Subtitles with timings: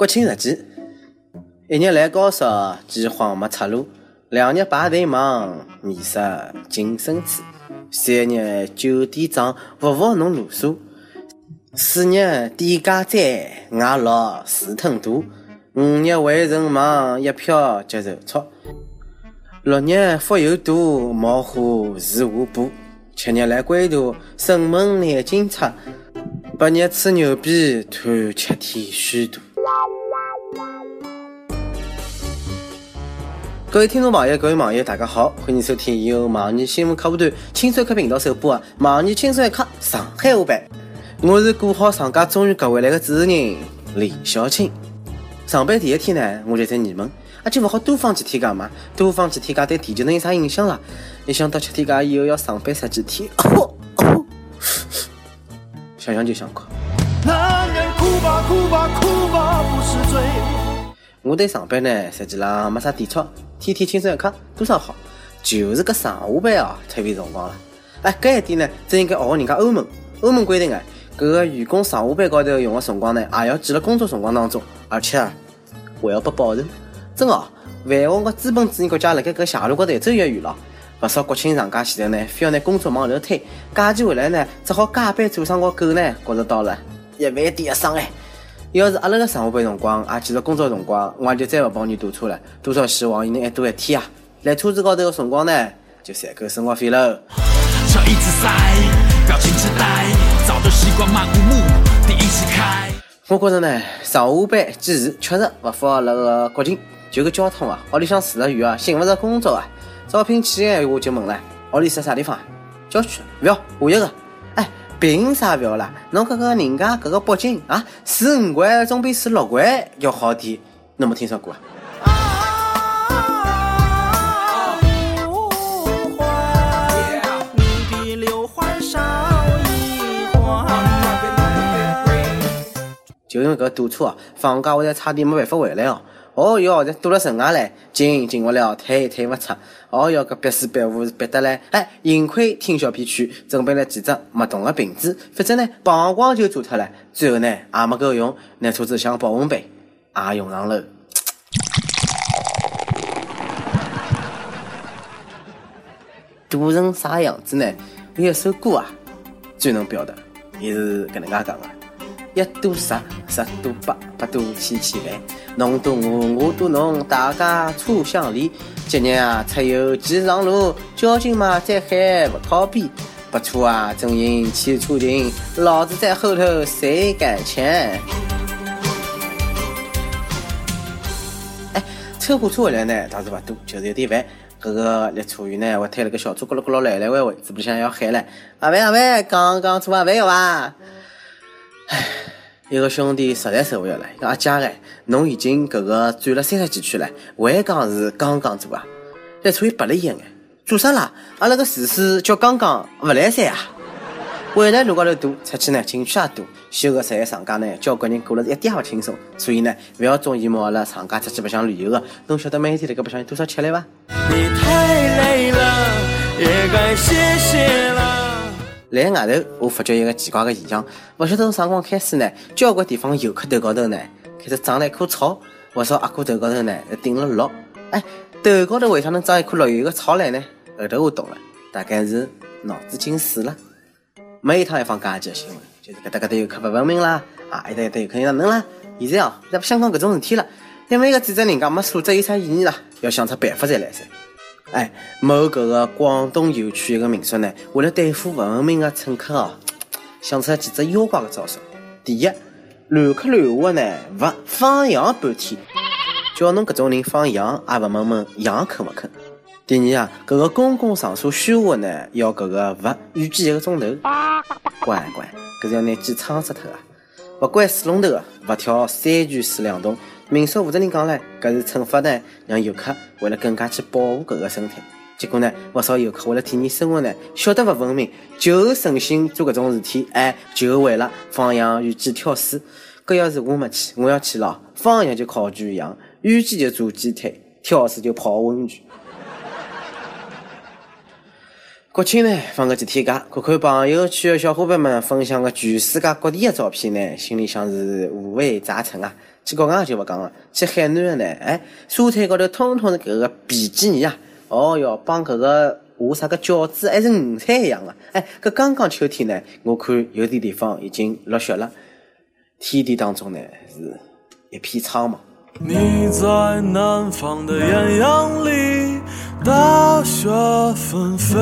[0.00, 0.56] 国庆日记，
[1.68, 2.42] 一日来高速，
[2.88, 3.84] 饥荒没出路；
[4.30, 6.18] 两日排队忙，二十
[6.70, 7.42] 进身处；
[7.90, 10.74] 三日酒店涨，不服侬啰嗦；
[11.74, 15.22] 四日店家灾，外劳四吞肚；
[15.74, 18.46] 五日回城忙，一票接受钞；
[19.64, 22.70] 六日福有多，毛虎是下补；
[23.14, 25.70] 七日来归途，神门难进出；
[26.58, 29.42] 八日吹牛逼，叹七天虚度。
[33.72, 40.60] 各位听众朋友，各位网友，大家好，欢迎收听由网易新闻客户端轻松一刻频道首播的《网易轻松一刻上海话版》。
[41.28, 43.56] 我是过好长假终于赶回来的主持人
[43.94, 44.72] 李小青。
[45.46, 47.08] 上班第一天呢，我就在疑问：
[47.44, 48.68] 啊，就不好多放几天假嘛？
[48.96, 50.76] 多放几天假对地球能有啥影响啦？
[51.26, 54.26] 一想到七天假以后要上班十几天，哦哦，
[55.96, 56.64] 想想就想哭。
[57.24, 60.20] 男人哭吧哭吧哭吧不是罪。
[61.22, 63.24] 我对上班呢，实际上没啥抵触。
[63.60, 64.94] 天天轻松一刻，多少好，
[65.42, 67.54] 就是个上下班啊，太费辰光了。
[68.00, 69.86] 哎，搿一点呢，真应该学人家欧盟。
[70.22, 70.80] 欧盟规定啊，
[71.18, 75.30] 搿个员工上下班高头用的辰光呢，也要记辣工作辰光当中，而且啊，
[76.00, 76.62] 还要拨报酬。
[77.14, 77.44] 真哦，
[77.84, 80.56] 万恶个资本主义国家辣盖搿狭路高头越走越远了。
[81.02, 83.42] 勿少国庆长假前头呢，非要拿工作往后推，
[83.74, 86.78] 假期回来呢，只好加班做上个狗呢，觉着到了
[87.18, 88.10] 一万点一伤哎。
[88.72, 92.38] 要是阿拉个上下班辰光也继续工作辰光，我也就再勿帮你堵车了。
[92.62, 94.06] 多少希望伊能还多一天啊！
[94.44, 95.68] 来车子高头个辰光呢，
[96.04, 97.18] 就赚够生活费喽。
[103.26, 106.78] 我觉着呢，上下班坚持确实勿符合那个国情。
[107.10, 109.66] 就个交通啊，屋里向住得远啊，寻勿着工作啊。
[110.06, 111.36] 招聘企业闲话就问了，
[111.72, 112.38] 屋里是啥地方？
[112.88, 114.08] 郊区，勿要，下一个。
[115.00, 115.90] 凭啥不要啦？
[116.10, 120.58] 侬看看人家搿个北京啊，住五环总比住六环要好点，
[120.98, 121.58] 侬没听说过啊？
[133.26, 136.02] 就因为搿堵车啊，放假我才差点没办法回来哦。
[136.34, 139.52] 哦哟，这堵了城外嘞，进进不了，退退不出。
[139.90, 141.60] 哦哟，搿憋死憋死憋得嘞！
[141.72, 146.88] 哎，幸亏听小编劝，准备了几只没动的瓶子，否则呢，膀胱就炸脱了。
[147.12, 149.68] 最后呢，也没够用，拿车子像保温杯
[150.16, 150.82] 也用上了。
[156.48, 157.72] 堵成啥样子呢？
[158.16, 158.86] 有一首歌啊，
[159.58, 160.14] 最能表达，
[160.60, 161.60] 也是搿能介讲的。
[162.34, 162.94] 一堵十，
[163.28, 165.20] 十赌八，八赌千千万。
[165.60, 168.50] 侬堵我，我堵侬，大家车相离。
[168.88, 172.88] 今日啊，出游几上路，交警嘛在喊不靠边。
[173.30, 178.00] 不错啊，阵营牵车近，老子在后头谁敢牵？
[181.74, 181.82] 哎，
[182.18, 184.24] 车火车回来呢，倒是不多，就是有点烦。
[184.62, 188.24] 这个列车员呢，我推了个小车咕噜咕噜来来回回，是不是想要喊了？
[188.60, 190.74] 阿喂阿喂，刚刚出阿喂有伐？
[191.88, 192.06] 唉，
[192.70, 198.86] 一个兄弟实在受不了了，讲阿姐哎，侬已经搿个转了三十几圈了，还讲是刚刚做啊？
[199.42, 200.16] 列车员白了一眼，
[200.64, 201.12] 做啥啦？
[201.40, 203.56] 阿拉个厨师叫刚刚勿来三啊！
[204.54, 213.84] 回来路高头堵，出去呢景区也多，休个十一长假呢，交关人过了是一点也勿轻松，所以呢，勿要总羡慕阿拉长假出去白相旅游个，侬晓得每天辣盖白相有多少吃力伐？
[214.28, 215.58] 你太累了，
[216.38, 217.99] 也该歇歇了。
[218.90, 220.84] 来外头，我发觉一个奇怪的现象，
[221.16, 223.96] 不晓得从啥辰光开始呢，交关地方游客头高头呢
[224.38, 225.40] 开始长了一棵草，
[225.72, 227.52] 不少阿哥头高头呢还顶了绿。
[227.90, 228.02] 哎，
[228.42, 230.42] 头高头为啥能长一棵绿油的草来呢？
[230.78, 231.36] 后头我懂了，
[231.72, 232.28] 大概是
[232.62, 233.56] 脑子进水了。
[234.40, 238.64] 每一趟一放假期的新闻，就是搿搭搿搭游客不文明啦，啊，一搭一搭游客哪能啦？
[238.98, 240.44] 现在啊，在香港搿种事体了，
[240.88, 242.74] 因为个记者人家没素质有啥意义啦？
[243.02, 244.02] 要想出办法才来噻。
[244.72, 249.50] 哎，某搿个广东游区一个民宿呢，为了对付勿文明的乘客哦，
[250.22, 251.58] 想出了几只妖怪的招数。
[252.04, 252.30] 第一，
[252.88, 255.60] 乱磕乱画呢，勿放羊半天，
[256.36, 259.10] 叫侬搿种人放羊，也勿问问羊肯勿肯。
[259.66, 263.86] 第二啊，搿个公共场所喧哗呢，要搿个勿预计一个钟头。
[264.80, 265.28] 乖乖，
[265.62, 266.78] 搿是要拿鸡撑死脱啊！
[267.40, 269.96] 勿关水龙头的，勿跳三泉四两洞。
[270.32, 274.80] 民宿负责人讲嘞，搿是惩罚呢，让游客为了更加去保护搿个生态。
[275.18, 282.60] 结果呢，勿少游客为了体验生活呢，晓得勿文明，就存心做搿种事体，哎，就为了放羊与鸡跳水。
[283.04, 288.80] 搿要是我没去，我要去了，放羊就烤全羊，遇鸡就做鸡腿，跳水就泡温泉。
[291.90, 299.12] 国庆呢，放个几天假，看看朋友圈的小伙伴们分享个全世界各地的照片呢，心里向是五味杂陈啊。
[299.44, 304.16] 去国外就勿讲了，去海南的呢，哎，沙滩高头通通是搿个比基尼啊，
[304.48, 311.70] 哦哟，帮搿个画啥个饺子还是五彩一样的，哎，搿刚刚秋天呢，我看有的地方已经落雪了，
[312.58, 313.38] 天地当中呢
[313.68, 313.98] 是
[314.50, 315.16] 一片苍茫。
[315.58, 319.00] 你在南方的艳阳里，
[319.44, 320.28] 大雪
[320.74, 321.36] 纷飞；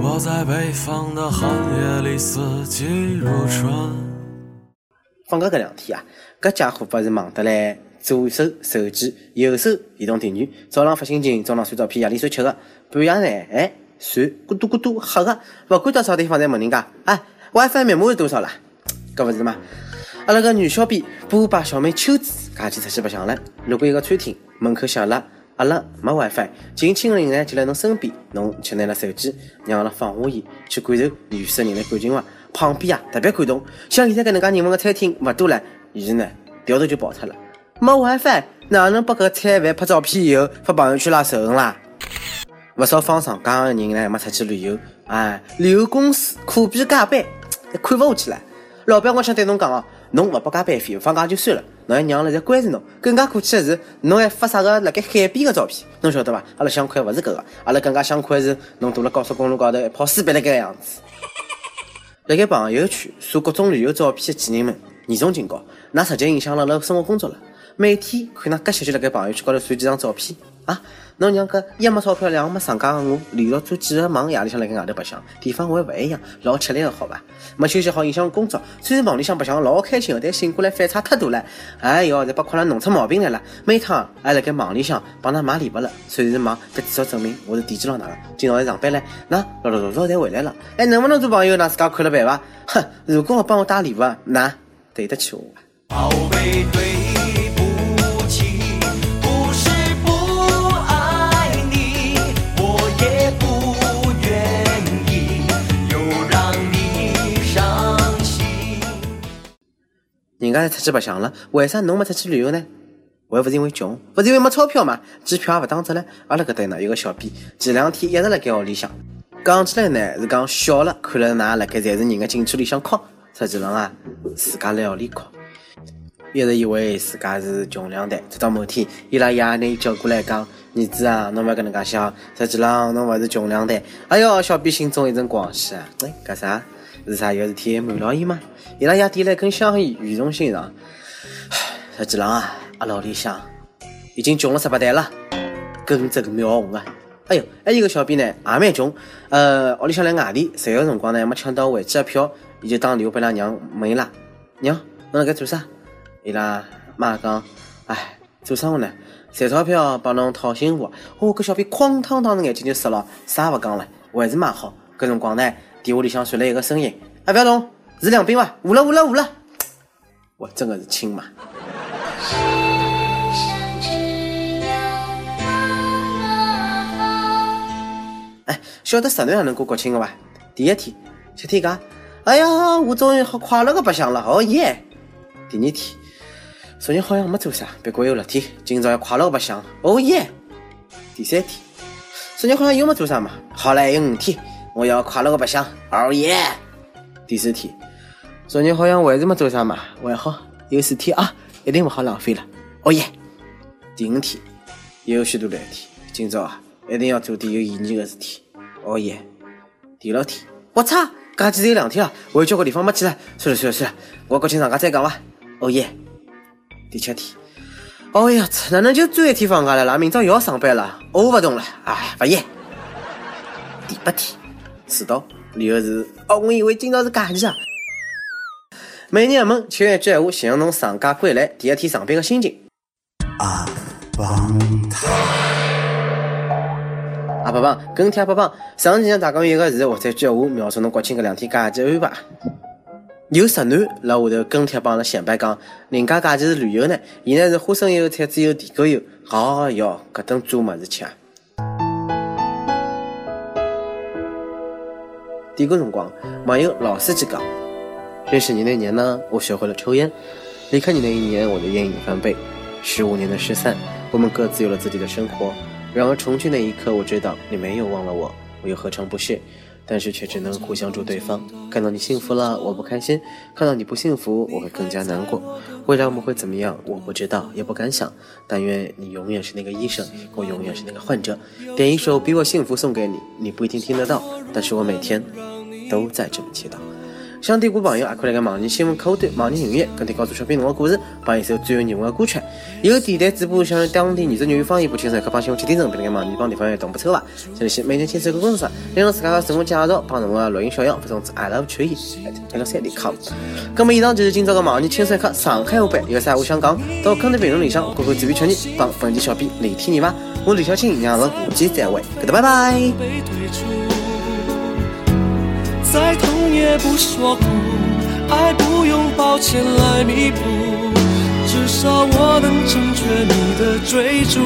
[0.00, 4.11] 我在北方的寒夜里，四季如春。
[5.32, 6.04] 放假搿两天啊，
[6.42, 12.54] 搿家伙不是忙得来，左手手机，右手移动电源，早浪发心情，中浪传照片，夜里算吃的，
[12.90, 15.40] 半夜呢，哎，传咕嘟咕嘟喝的，
[15.70, 17.18] 勿管到啥地方侪问人家，哎
[17.52, 18.52] ，WiFi 密码是多少啦？
[19.16, 19.56] 搿勿是吗？
[20.26, 23.34] 阿拉个女小编波霸小妹秋子，假期出去白相了，
[23.66, 25.26] 路过一个餐厅，门口响了，
[25.56, 32.22] 阿拉没 WiFi，近亲人呢就辣侬身边，侬却拿了手机，让阿拉放下伊，去感受女士人的感情伐？
[32.52, 33.62] 旁边啊，特别感动。
[33.88, 35.60] 像现在搿能介人文个餐厅勿多了，
[35.92, 36.28] 于是呢，
[36.64, 37.34] 调头就爆出了。
[37.80, 41.76] 没 WiFi，哪能把搿菜饭拍照片以后发朋友圈拉仇恨啦？
[42.76, 47.24] 勿少放长假个人呢，没出去旅游，哎，旅游公司苦逼加班，
[47.82, 48.38] 看勿下去了。
[48.86, 52.82] 老板，我想对侬讲哦，侬勿拨加班费，放假就算了，侬还娘了在关着侬。
[53.00, 55.86] 更加可气的是，侬还发啥个辣盖海边个照片？
[56.00, 56.42] 侬晓得伐？
[56.56, 61.00] 阿拉想看勿是搿个，阿拉更加想看是侬堵辣高速公路高头一泡水板辣盖个样子。
[62.26, 64.78] 辣盖朋友圈晒各种旅游照片的贱人们，
[65.08, 65.60] 严重警告：
[65.92, 67.36] 㑚直接影响了阿拉生活工作了。
[67.74, 70.80] 每天看㑚搿些就辣盖朋友圈高头晒几张照片啊！
[71.18, 77.20] 侬娘搿一没钞票，两没上家的我，连续做几个忙，夜里向辣盖外头白相，地方还勿一样，老吃力的好伐？
[77.56, 78.60] 没休息好，影响工作。
[78.80, 81.44] 虽然梦里向白相老开心的，但醒过来反差太大了。
[81.80, 83.40] 哎哟，侪把困难弄出毛病来了。
[83.64, 88.16] 每趟还辣盖梦里向帮㑚买礼物了，虽然是忙，但至少证明我是惦记牢㑚了。
[88.36, 90.54] 今朝来上班了，那陆陆续续侪回来了。
[90.76, 91.56] 哎，能不能做朋友？
[91.56, 92.40] 㑚自家看了办伐？
[92.66, 94.52] 哼，如果帮我带礼物，那
[94.94, 95.42] 对得起我
[95.88, 97.01] 伐宝贝，对
[110.52, 112.62] 人家侪出去白相了，为啥侬没出去旅游呢？
[113.30, 115.00] 还勿是因为穷，勿是因为没钞票嘛？
[115.24, 116.04] 机票也勿打折了。
[116.28, 118.90] 阿拉搿搭呢有个小编，前两天一直辣盖屋里向，
[119.42, 122.98] 讲起来呢是讲笑了，看了㑚辣盖侪是人个景区里向哭，
[123.38, 123.90] 实际上啊
[124.36, 125.22] 自家辣屋里哭，
[126.34, 130.46] 一直以为自家是穷两代，直到某天伊拉爷拿伊叫过来讲
[130.76, 135.88] ：“儿子啊，侬勿要搿能介想，实际上侬勿是穷两代。”哎哟，小编心中一阵狂喜啊！
[136.04, 136.62] 哎，搿啥？
[137.06, 138.38] 是啥有事体瞒牢伊吗？
[138.78, 140.72] 伊拉爷点了一根香烟，语重心长。
[141.96, 143.40] 实际上啊，阿拉屋里向
[144.14, 145.10] 已经穷了十八代了，
[145.84, 146.84] 根正苗红啊！
[147.28, 148.92] 哎哟，还有个小编呢，也蛮穷，
[149.30, 154.10] 呃，屋里向辣外地，随个辰光呢没抢到回去的票，伊就打电话拨伊拉娘问伊拉，
[154.60, 154.80] 娘，
[155.12, 155.64] 侬辣盖做啥？
[156.24, 156.64] 伊拉
[156.96, 157.42] 妈讲，
[157.86, 158.90] 哎，做生活呢，
[159.32, 160.84] 赚钞票帮侬讨幸福。
[161.18, 164.74] 哦，搿小编哐当当的眼睛就湿了，啥也勿讲了，还是蛮好。
[164.98, 165.52] 搿辰光呢，
[165.82, 167.68] 电话里向传来一个声音，啊，勿要动，
[168.00, 168.54] 是两兵伐？
[168.62, 169.28] 捂了捂了捂了，
[170.36, 171.24] 我真的是亲妈。
[172.20, 172.36] 世
[173.34, 174.66] 上只有那
[176.94, 177.02] 么好。
[178.46, 180.08] 哎，晓得十男也能过国庆个伐？
[180.54, 180.94] 第一天，
[181.34, 181.80] 七天假，
[182.24, 184.80] 哎呀，我终于好快乐个白相了，哦耶！
[185.48, 185.74] 第二天，
[186.78, 190.30] 昨日好像没做啥，不过有六天，今朝要快乐个白相，哦耶！
[191.16, 191.60] 第三天，
[192.36, 194.38] 昨日好像又没做啥嘛，好嘞，还有五天，
[194.74, 196.36] 我要快乐个白相，哦耶！
[197.26, 197.72] 第四天，
[198.48, 200.38] 昨日好像还是没做啥嘛，还好
[200.70, 202.42] 有四天啊，一定勿好浪费了，
[202.82, 203.04] 哦耶！
[203.94, 204.42] 第五天，
[205.04, 208.42] 又有许多蓝天，今朝啊，一定要做点有意义的事体，
[208.84, 209.22] 哦耶！
[210.00, 210.96] 第六天，我操，
[211.36, 213.96] 假期只有两天了，我有交关地方没去了，算了算了算了，
[214.28, 215.14] 我国庆长假再讲伐，
[215.60, 215.94] 哦耶！
[216.90, 217.36] 第七天，
[218.12, 219.98] 哦呀，哪能就最后一天放假了啦？
[219.98, 222.42] 明朝又要上班了，哦勿动了，哎，勿耶！
[223.86, 224.38] 第八天，
[224.92, 227.54] 迟到，理由是，哦，我以为今朝是假期啊。
[229.08, 232.54] 每日一问，请用一句闲话形容侬长假归来第一天上班的心情。
[233.38, 233.66] 阿
[234.18, 235.08] 邦塔。
[237.46, 242.12] 阿伯帮，跟帖阿伯帮，上期让大家有一个字或者一句话描述侬国庆搿两天假期安排。
[243.30, 245.58] 有直男辣下头跟帖帮阿拉显摆讲，
[245.88, 249.00] 人家假期是旅游呢，伊呢是花生油、菜籽油、地沟油。
[249.30, 251.10] 哦哟，搿顿做么子吃啊！
[255.62, 256.10] 点个辰光，
[256.46, 257.40] 网友老司机讲：
[258.30, 260.08] 认识你那年呢，我学会了抽烟；
[260.72, 262.34] 离开你那一年，我的烟瘾翻倍。
[262.82, 263.76] 十五年的失散，
[264.10, 265.52] 我们各自有了自己的生活。
[265.94, 269.40] 然而重聚那一刻，我知道你没有忘了我，我又何尝不是？
[269.84, 271.40] 但是却只能互相祝对方。
[271.70, 273.18] 看到你幸福了，我不开心；
[273.54, 275.60] 看到你不幸福，我会更加难过。
[275.86, 276.76] 未来我们会怎么样？
[276.86, 278.12] 我不知道，也不敢想。
[278.48, 280.04] 但愿你永远是那个医生，
[280.34, 281.38] 我永远是那个患者。
[281.76, 285.22] 点一首《比我幸福》送给你，你不一定听得到，但是我每天
[285.92, 286.76] 都在这么祈祷。
[287.42, 292.40] 想点歌朋友也可以来个网易新闻客户端、网易云音乐，跟帖告诉小编侬的故事，帮一首最有人文的歌曲。
[292.82, 297.22] 有电台主播想用当地原汁原味方言播轻松一刻，帮新闻去听众，并个网易帮地方也动不错吧？
[297.58, 301.66] 这里是每天轻松一刻工作室，利用自家的自我介绍，帮侬的录音小样发送至 i love
[302.64, 303.12] 三点 com。
[303.74, 310.14] 那么以上就是今朝的网易轻松一刻上海话版，有啥话想讲，到坑的评论里向关注主编曲艺，帮本期小编李天你吧。
[310.46, 314.01] 我李小青，让我下期再会，拜拜。
[315.92, 317.42] 再痛也不说苦，
[318.30, 320.40] 爱不用抱歉来弥补，
[321.46, 324.40] 至少我能成全你的追逐，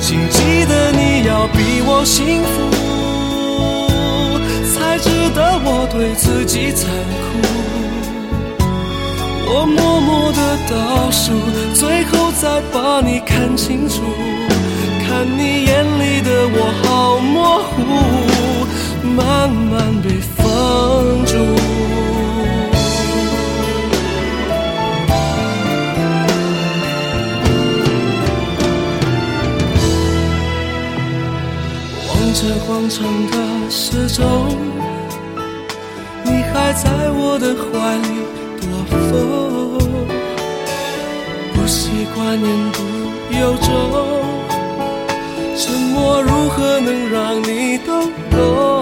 [0.00, 2.70] 请记得你要比我幸福，
[4.72, 6.88] 才值得我对自己残
[7.24, 7.42] 酷。
[9.48, 11.32] 我默默的倒数，
[11.74, 14.00] 最后再把你看清楚。
[15.08, 17.80] 看你眼里的我好模糊，
[19.04, 20.44] 慢慢被放
[21.26, 21.36] 逐。
[32.08, 34.56] 望着广场的时钟，
[36.24, 38.08] 你还在我的怀里
[38.60, 39.12] 躲风，
[41.52, 42.42] 不习惯言
[42.72, 42.76] 不
[43.36, 43.68] 由衷。
[45.54, 47.90] 沉默如何能让你都
[48.30, 48.81] 懂？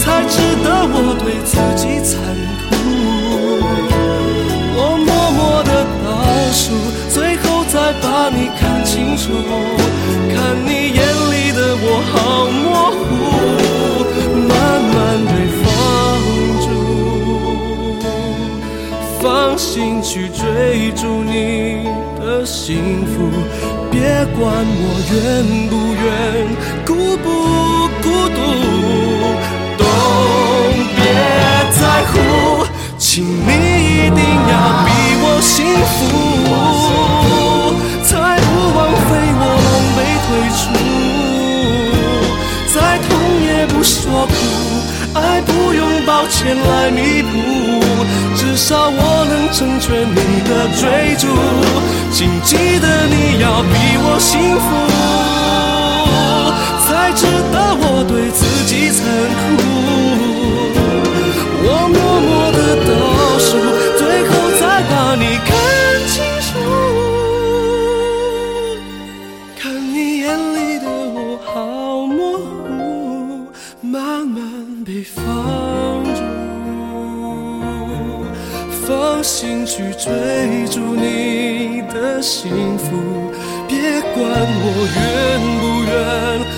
[8.01, 9.31] 把你看清楚。
[10.33, 10.99] 看你眼
[11.31, 12.13] 里的我好
[12.49, 12.65] 模
[12.97, 13.01] 糊，
[14.49, 14.51] 慢
[14.93, 14.95] 慢
[15.27, 15.31] 被
[15.61, 15.63] 放
[16.65, 16.65] 逐。
[19.21, 19.23] 放
[19.57, 20.39] 心去追
[20.95, 21.33] 逐你
[22.19, 23.13] 的幸福，
[23.91, 24.41] 别管
[24.83, 25.15] 我愿
[25.69, 26.09] 不愿，
[26.85, 27.25] 孤不
[28.01, 28.37] 孤独，
[29.77, 29.83] 都
[30.95, 30.99] 别
[31.79, 31.81] 在
[32.11, 32.13] 乎。
[32.97, 34.53] 请你一定要
[34.85, 34.89] 比
[35.21, 35.55] 我幸
[35.85, 35.99] 福，
[46.41, 47.29] 前来弥补，
[48.35, 51.27] 至少我能成全你的追逐。
[52.11, 53.69] 请记得你要比
[54.01, 54.65] 我幸福，
[56.87, 59.05] 才值得我对自己残
[59.55, 60.40] 酷。
[79.41, 83.31] 心去追逐你的幸福，
[83.67, 85.01] 别管我愿
[85.59, 86.50] 不愿。